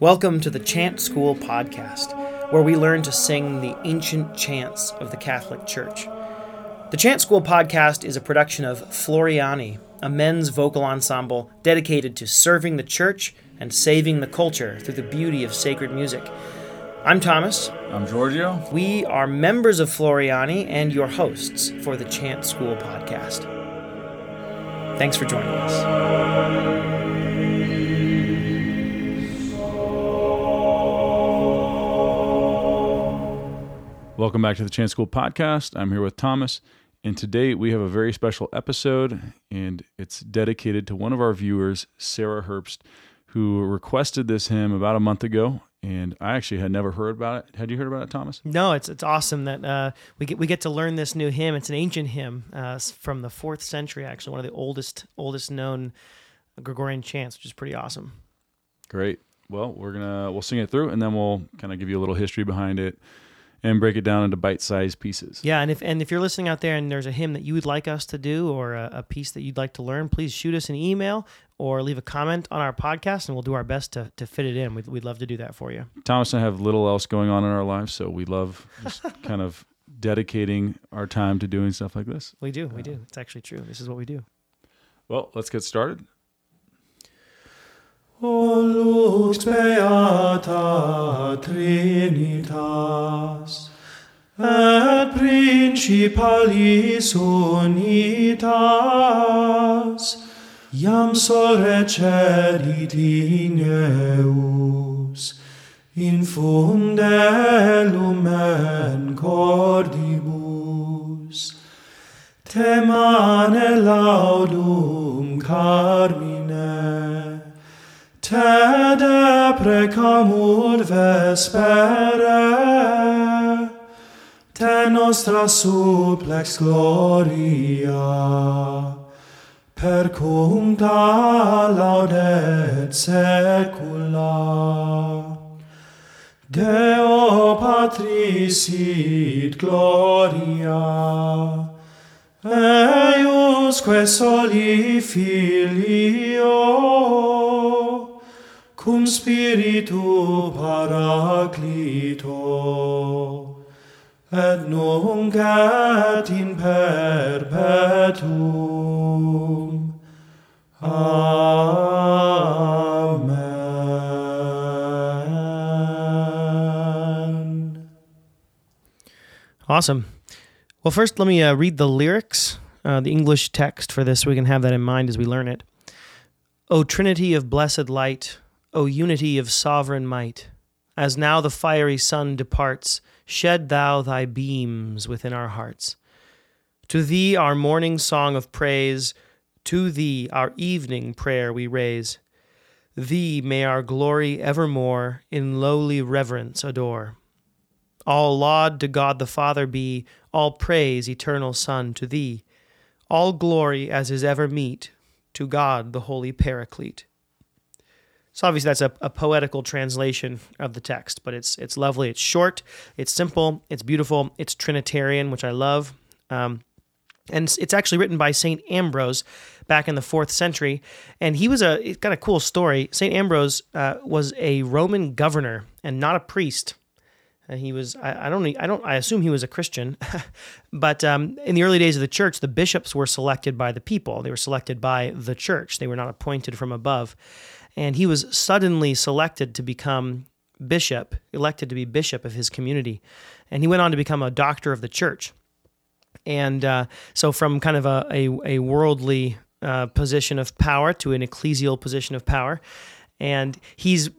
[0.00, 2.16] Welcome to the Chant School podcast,
[2.50, 6.06] where we learn to sing the ancient chants of the Catholic Church.
[6.90, 12.26] The Chant School podcast is a production of Floriani, a men's vocal ensemble dedicated to
[12.26, 16.26] serving the church and saving the culture through the beauty of sacred music.
[17.04, 17.68] I'm Thomas.
[17.68, 18.66] I'm Giorgio.
[18.72, 23.42] We are members of Floriani and your hosts for the Chant School podcast.
[24.96, 26.79] Thanks for joining us.
[34.20, 35.74] Welcome back to the Chant School podcast.
[35.74, 36.60] I'm here with Thomas,
[37.02, 41.32] and today we have a very special episode, and it's dedicated to one of our
[41.32, 42.80] viewers, Sarah Herbst,
[43.28, 45.62] who requested this hymn about a month ago.
[45.82, 47.56] And I actually had never heard about it.
[47.56, 48.42] Had you heard about it, Thomas?
[48.44, 51.54] No, it's it's awesome that uh, we get we get to learn this new hymn.
[51.54, 55.50] It's an ancient hymn uh, from the fourth century, actually, one of the oldest oldest
[55.50, 55.94] known
[56.62, 58.12] Gregorian chants, which is pretty awesome.
[58.90, 59.20] Great.
[59.48, 62.00] Well, we're gonna we'll sing it through, and then we'll kind of give you a
[62.00, 62.98] little history behind it
[63.62, 65.40] and break it down into bite-sized pieces.
[65.42, 67.54] Yeah, and if and if you're listening out there and there's a hymn that you
[67.54, 70.32] would like us to do or a, a, piece that you'd like to learn, please
[70.32, 71.26] shoot us an email
[71.58, 74.46] or leave a comment on our podcast, and we'll do our best to, to fit
[74.46, 74.74] it in.
[74.74, 75.84] We'd, we'd love to do that for you.
[76.04, 79.02] Thomas and I have little else going on in our lives, so we love just
[79.22, 79.66] kind of
[79.98, 82.34] dedicating our time to doing stuff like this.
[82.40, 83.00] We do, we uh, do.
[83.06, 83.58] It's actually true.
[83.58, 84.24] This is what we do.
[85.08, 86.06] Well, let's get started.
[88.22, 92.50] O lux beata Trinitas,
[94.38, 98.50] et principalis unitas,
[100.74, 105.40] iam sol cedit in eus,
[105.96, 107.20] infunde
[107.90, 110.34] lumen cordibus,
[112.44, 116.29] temane laudum carmi
[118.30, 122.46] Te deprecamur vespere,
[124.54, 128.04] Te nostra suplex gloria,
[129.74, 134.36] Per cum laudet secula.
[136.46, 140.78] Deo Patris sit gloria,
[142.44, 147.29] Eiusque soli Filio,
[148.90, 152.26] cum spiritu paraclito,
[154.32, 157.54] et nunc et in perpetuum.
[160.82, 161.20] Amen.
[169.68, 170.06] Awesome.
[170.82, 174.30] Well, first, let me uh, read the lyrics, uh, the English text for this, so
[174.30, 175.62] we can have that in mind as we learn it.
[176.68, 178.38] O Trinity of blessed light,
[178.72, 180.48] O unity of sovereign might,
[180.96, 185.96] as now the fiery sun departs, shed thou thy beams within our hearts.
[186.86, 189.12] To thee our morning song of praise,
[189.64, 192.18] to thee our evening prayer we raise.
[192.96, 197.16] Thee may our glory evermore in lowly reverence adore.
[198.06, 202.44] All laud to God the Father be, all praise, eternal Son, to thee.
[203.10, 204.92] All glory as is ever meet,
[205.34, 207.06] to God the Holy Paraclete.
[208.32, 212.10] So obviously that's a, a poetical translation of the text, but it's it's lovely.
[212.10, 212.62] It's short,
[212.96, 215.92] it's simple, it's beautiful, it's Trinitarian, which I love.
[216.30, 216.60] Um,
[217.28, 219.24] and it's- actually written by Saint Ambrose
[219.66, 220.82] back in the fourth century,
[221.20, 221.80] and he was a.
[221.86, 222.88] It's got a cool story.
[222.92, 226.74] Saint Ambrose uh, was a Roman governor and not a priest.
[227.48, 227.94] Uh, he was.
[227.96, 228.46] I, I don't.
[228.58, 228.84] I don't.
[228.84, 229.96] I assume he was a Christian,
[230.72, 233.80] but um, in the early days of the church, the bishops were selected by the
[233.80, 234.22] people.
[234.22, 235.78] They were selected by the church.
[235.78, 237.14] They were not appointed from above,
[237.80, 240.26] and he was suddenly selected to become
[240.68, 243.00] bishop, elected to be bishop of his community,
[243.50, 245.32] and he went on to become a doctor of the church.
[246.26, 246.84] And uh,
[247.14, 251.80] so, from kind of a, a, a worldly uh, position of power to an ecclesial
[251.80, 252.60] position of power.
[253.18, 254.10] And he's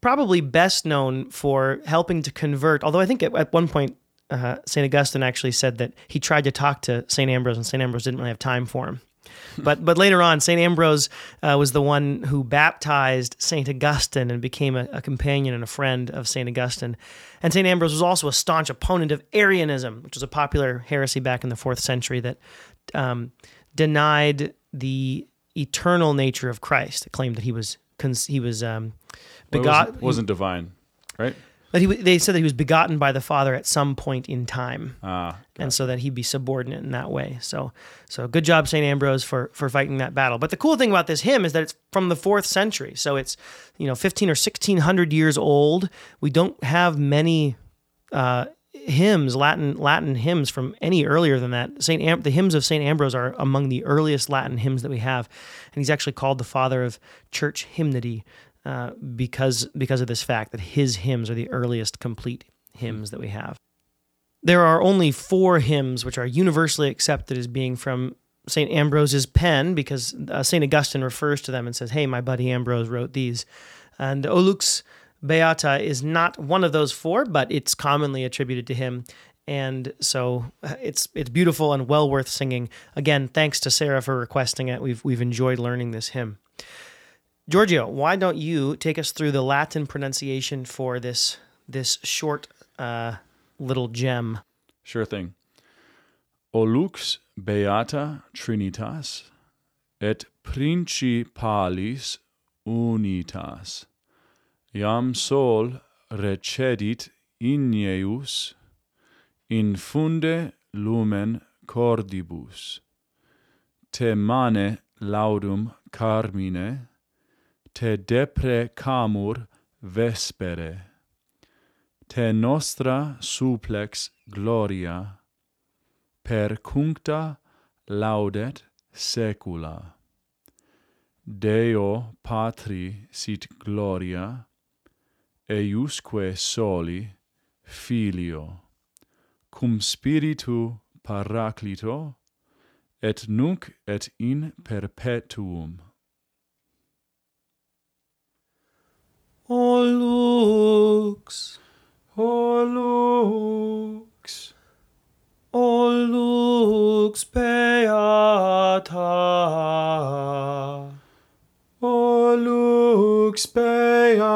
[0.00, 3.96] probably best known for helping to convert, although I think at, at one point,
[4.30, 4.84] uh, St.
[4.84, 7.30] Augustine actually said that he tried to talk to St.
[7.30, 7.80] Ambrose, and St.
[7.80, 9.00] Ambrose didn't really have time for him.
[9.58, 11.08] But but later on, Saint Ambrose
[11.42, 15.66] uh, was the one who baptized Saint Augustine and became a, a companion and a
[15.66, 16.94] friend of Saint Augustine.
[17.42, 21.20] And Saint Ambrose was also a staunch opponent of Arianism, which was a popular heresy
[21.20, 22.36] back in the fourth century that
[22.94, 23.32] um,
[23.74, 25.26] denied the
[25.56, 27.06] eternal nature of Christ.
[27.06, 28.92] It claimed that he was cons- he was um,
[29.52, 29.86] Well, begot.
[29.86, 30.72] wasn't, wasn't divine,
[31.18, 31.34] right?
[31.76, 34.46] But he, they said that he was begotten by the Father at some point in
[34.46, 37.36] time, Ah, and so that he'd be subordinate in that way.
[37.42, 37.70] So,
[38.08, 40.38] so good job, Saint Ambrose, for for fighting that battle.
[40.38, 43.16] But the cool thing about this hymn is that it's from the fourth century, so
[43.16, 43.36] it's
[43.76, 45.90] you know fifteen or sixteen hundred years old.
[46.22, 47.56] We don't have many
[48.10, 51.82] uh, hymns, Latin Latin hymns from any earlier than that.
[51.82, 55.00] Saint Am- the hymns of Saint Ambrose are among the earliest Latin hymns that we
[55.00, 55.28] have,
[55.74, 56.98] and he's actually called the father of
[57.30, 58.24] church hymnody
[58.66, 63.20] uh, because because of this fact that his hymns are the earliest complete hymns that
[63.20, 63.56] we have.
[64.42, 68.16] There are only four hymns which are universally accepted as being from
[68.48, 68.68] St.
[68.72, 70.64] Ambrose's pen because uh, St.
[70.64, 73.46] Augustine refers to them and says, Hey, my buddy Ambrose wrote these.
[74.00, 74.82] And O Lux
[75.24, 79.04] Beata is not one of those four, but it's commonly attributed to him.
[79.46, 82.68] And so uh, it's it's beautiful and well worth singing.
[82.96, 84.82] Again, thanks to Sarah for requesting it.
[84.82, 86.38] We've we've enjoyed learning this hymn.
[87.48, 91.38] Giorgio, why don't you take us through the Latin pronunciation for this
[91.68, 93.16] this short uh,
[93.60, 94.40] little gem?
[94.82, 95.34] Sure thing.
[96.52, 99.30] O lux beata trinitas
[100.00, 102.18] et principalis
[102.66, 103.86] unitas.
[104.74, 107.10] Iam sol recedit
[107.40, 108.54] igneus
[109.48, 112.80] infunde lumen cordibus.
[113.92, 116.88] Te mane laudum carmine,
[117.76, 119.46] te deprecamur
[119.82, 120.86] vespere.
[122.08, 125.20] Te nostra suplex gloria,
[126.24, 127.36] per cuncta
[127.86, 128.64] laudet
[128.94, 129.92] secula.
[131.22, 134.46] Deo Patri sit gloria,
[135.46, 137.14] eiusque soli
[137.62, 138.62] Filio,
[139.50, 142.14] cum Spiritu Paraclito,
[143.02, 145.85] et nunc et in perpetuum.
[149.48, 151.60] O lux,
[152.16, 154.54] O lux,
[155.52, 158.98] o lux beata,
[161.80, 164.26] O lux beata,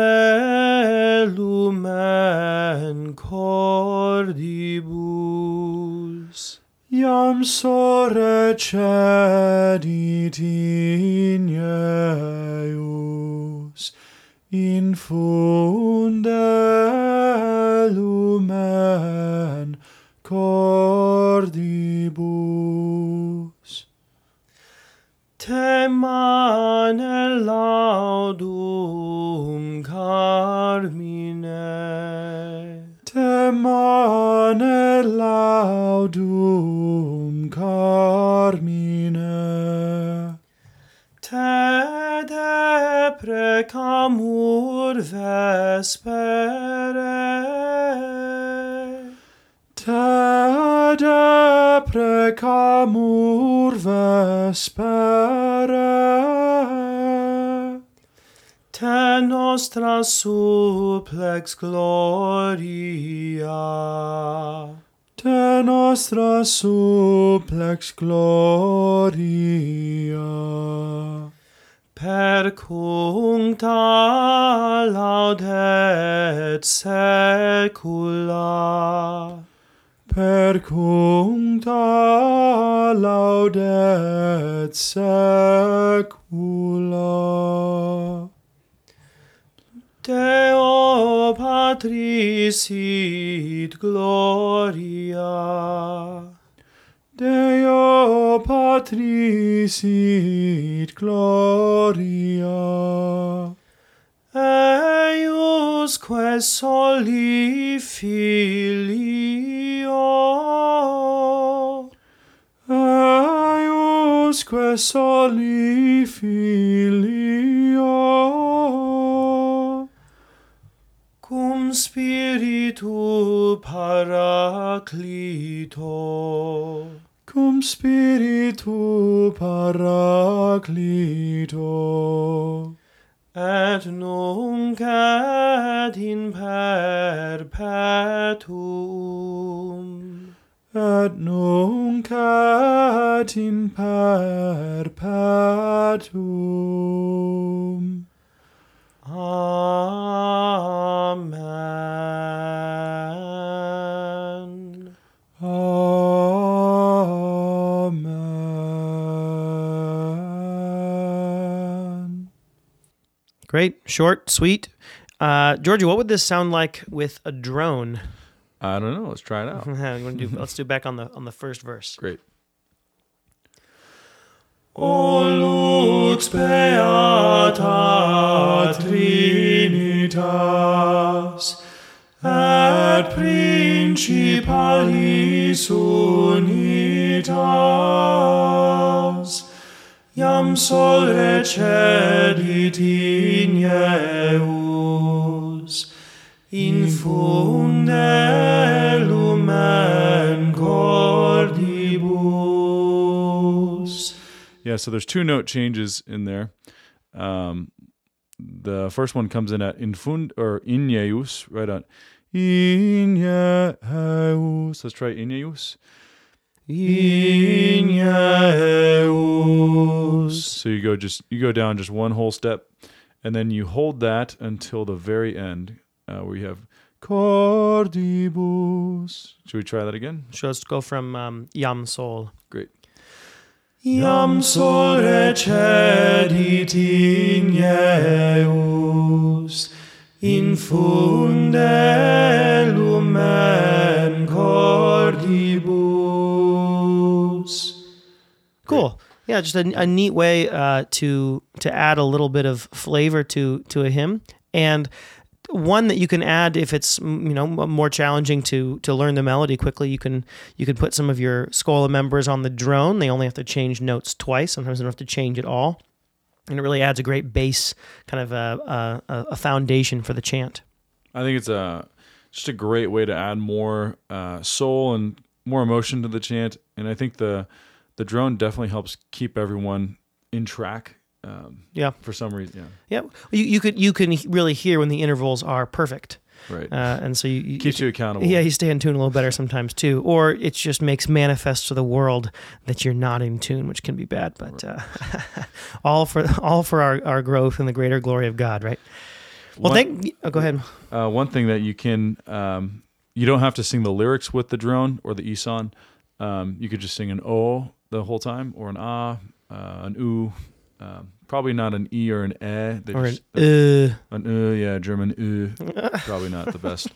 [1.36, 2.27] lumen
[3.16, 4.60] cordibus
[6.92, 11.52] iam so recedit igneus
[14.52, 16.30] infunde
[17.96, 19.78] lumen
[20.24, 21.48] cordibus
[25.38, 31.48] te mane laudum carmine
[33.52, 36.16] te laudum
[37.50, 39.20] carmine.
[41.22, 42.24] Te
[43.18, 43.74] deprecamur
[45.02, 46.28] vespere.
[49.76, 50.08] Te
[51.86, 52.36] deprecamur
[53.76, 55.28] vespere.
[58.78, 62.62] te nostra supplex gloria.
[65.16, 69.16] Te nostra supplex gloria.
[71.96, 78.46] Per cum ta laudet secula.
[80.14, 86.28] Per cuncta ta laudet secula.
[90.08, 95.20] Deo Patris sit Gloria.
[97.14, 102.48] Deo Patris sit Gloria.
[104.34, 109.92] Eiusque soli Filio.
[112.70, 117.28] Eiusque soli Filio.
[121.28, 124.88] Cum spiritu paraclito.
[127.26, 129.98] Cum spiritu paraclito.
[133.36, 137.58] Et nunc et in perpetuum.
[140.74, 145.18] Et nunc et in perpetuum.
[149.10, 150.97] Amen.
[163.58, 164.70] Great, short, sweet.
[165.20, 168.00] Uh, Georgie, what would this sound like with a drone?
[168.62, 169.10] I don't know.
[169.10, 169.66] Let's try it out.
[170.18, 171.96] Do- let's do back on the on the first verse.
[171.96, 172.20] Great.
[174.76, 177.64] O lux beata
[178.80, 180.14] Trinitas,
[182.24, 184.08] et principalis
[185.68, 187.08] unitas,
[190.18, 193.76] iam sol recedit igneus,
[196.52, 197.96] infunde
[199.08, 201.78] lumen cordibus.
[204.64, 206.52] Yeah, so there's two note changes in there.
[207.14, 207.72] Um,
[208.40, 211.84] the first one comes in at infund or inyeus, right on.
[212.34, 213.78] Inyeus.
[214.84, 215.14] Let's try.
[215.14, 215.78] Igneus.
[216.68, 216.74] So
[220.70, 222.70] you go just you go down just one whole step,
[223.24, 225.78] and then you hold that until the very end,
[226.10, 226.68] uh, where you have
[227.02, 228.34] cordibus.
[229.46, 230.26] Should we try that again?
[230.44, 232.32] Let's go from um, Yam Sol.
[232.50, 232.70] Great.
[233.86, 237.70] Iam sol recedit igneus,
[240.22, 241.64] infunde
[242.76, 245.77] lumen cordibus.
[249.28, 253.24] Yeah, just a, a neat way uh, to to add a little bit of flavor
[253.24, 254.22] to to a hymn,
[254.54, 254.90] and
[255.50, 259.24] one that you can add if it's you know more challenging to to learn the
[259.24, 259.90] melody quickly.
[259.90, 263.00] You can you can put some of your schola members on the drone.
[263.00, 264.54] They only have to change notes twice.
[264.54, 265.82] Sometimes they don't have to change at all,
[266.48, 267.76] and it really adds a great base,
[268.08, 270.62] kind of a a, a foundation for the chant.
[271.14, 271.88] I think it's a
[272.32, 276.58] just a great way to add more uh, soul and more emotion to the chant,
[276.76, 277.48] and I think the
[277.98, 279.98] the drone definitely helps keep everyone
[280.32, 280.96] in track.
[281.24, 281.92] Um, Yeah.
[282.02, 285.44] for some reason, yeah, Yeah, you, you could you can really hear when the intervals
[285.44, 286.72] are perfect, right.
[286.72, 288.26] uh, and so you, you Keeps you accountable.
[288.26, 291.68] Yeah, you stay in tune a little better sometimes too, or it just makes manifest
[291.68, 292.32] to the world
[292.66, 294.36] that you're not in tune, which can be bad.
[294.38, 294.78] But uh,
[295.84, 298.80] all for all for our, our growth and the greater glory of God, right?
[299.58, 300.16] Well, One- thank.
[300.24, 300.62] Oh, go ahead.
[300.92, 302.84] Uh, one thing that you can, um,
[303.16, 305.74] you don't have to sing the lyrics with the drone or the ison.
[306.20, 309.18] Um, you could just sing an o the whole time, or an ah,
[309.50, 310.34] uh, an u.
[310.80, 312.80] Um, probably not an e or an e.
[312.86, 315.98] They Or an just, uh, an uh, yeah, German uh.
[316.06, 316.90] probably not the best.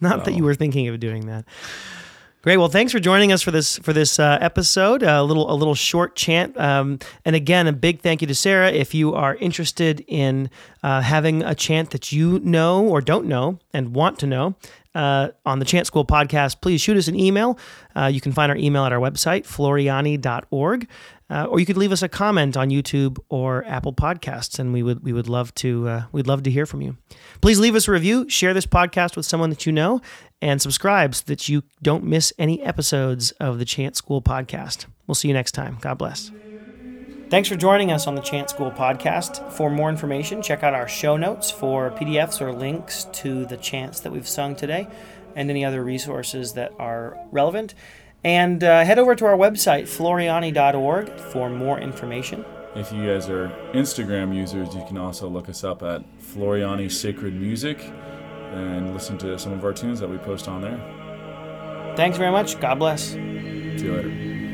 [0.00, 0.46] not that you Oh.
[0.46, 1.44] were thinking of doing that.
[2.42, 2.56] Great.
[2.56, 5.02] Well, thanks for joining us for this for this uh, episode.
[5.02, 6.58] A little a little short chant.
[6.58, 8.70] Um, and again, a big thank you to Sarah.
[8.70, 10.48] If you are interested in
[10.82, 14.54] uh, having a chant that you know or don't know and want to know
[14.94, 17.58] uh, on the Chant School podcast, please shoot us an email.
[17.94, 20.88] Uh, you can find our email at our website, floriani.org.
[21.30, 24.82] Uh, or you could leave us a comment on YouTube or Apple Podcasts, and we
[24.82, 26.96] would we would love to uh, we'd love to hear from you.
[27.40, 30.00] Please leave us a review, share this podcast with someone that you know,
[30.42, 34.86] and subscribe so that you don't miss any episodes of the Chant School podcast.
[35.06, 35.78] We'll see you next time.
[35.80, 36.32] God bless.
[37.30, 39.52] Thanks for joining us on the Chant School podcast.
[39.52, 44.00] For more information, check out our show notes for PDFs or links to the chants
[44.00, 44.88] that we've sung today
[45.36, 47.74] and any other resources that are relevant.
[48.22, 52.44] And uh, head over to our website, floriani.org, for more information.
[52.74, 57.34] If you guys are Instagram users, you can also look us up at Floriani Sacred
[57.34, 57.80] Music
[58.52, 60.78] and listen to some of our tunes that we post on there.
[61.96, 62.60] Thanks very much.
[62.60, 63.02] God bless.
[63.10, 64.49] See you later.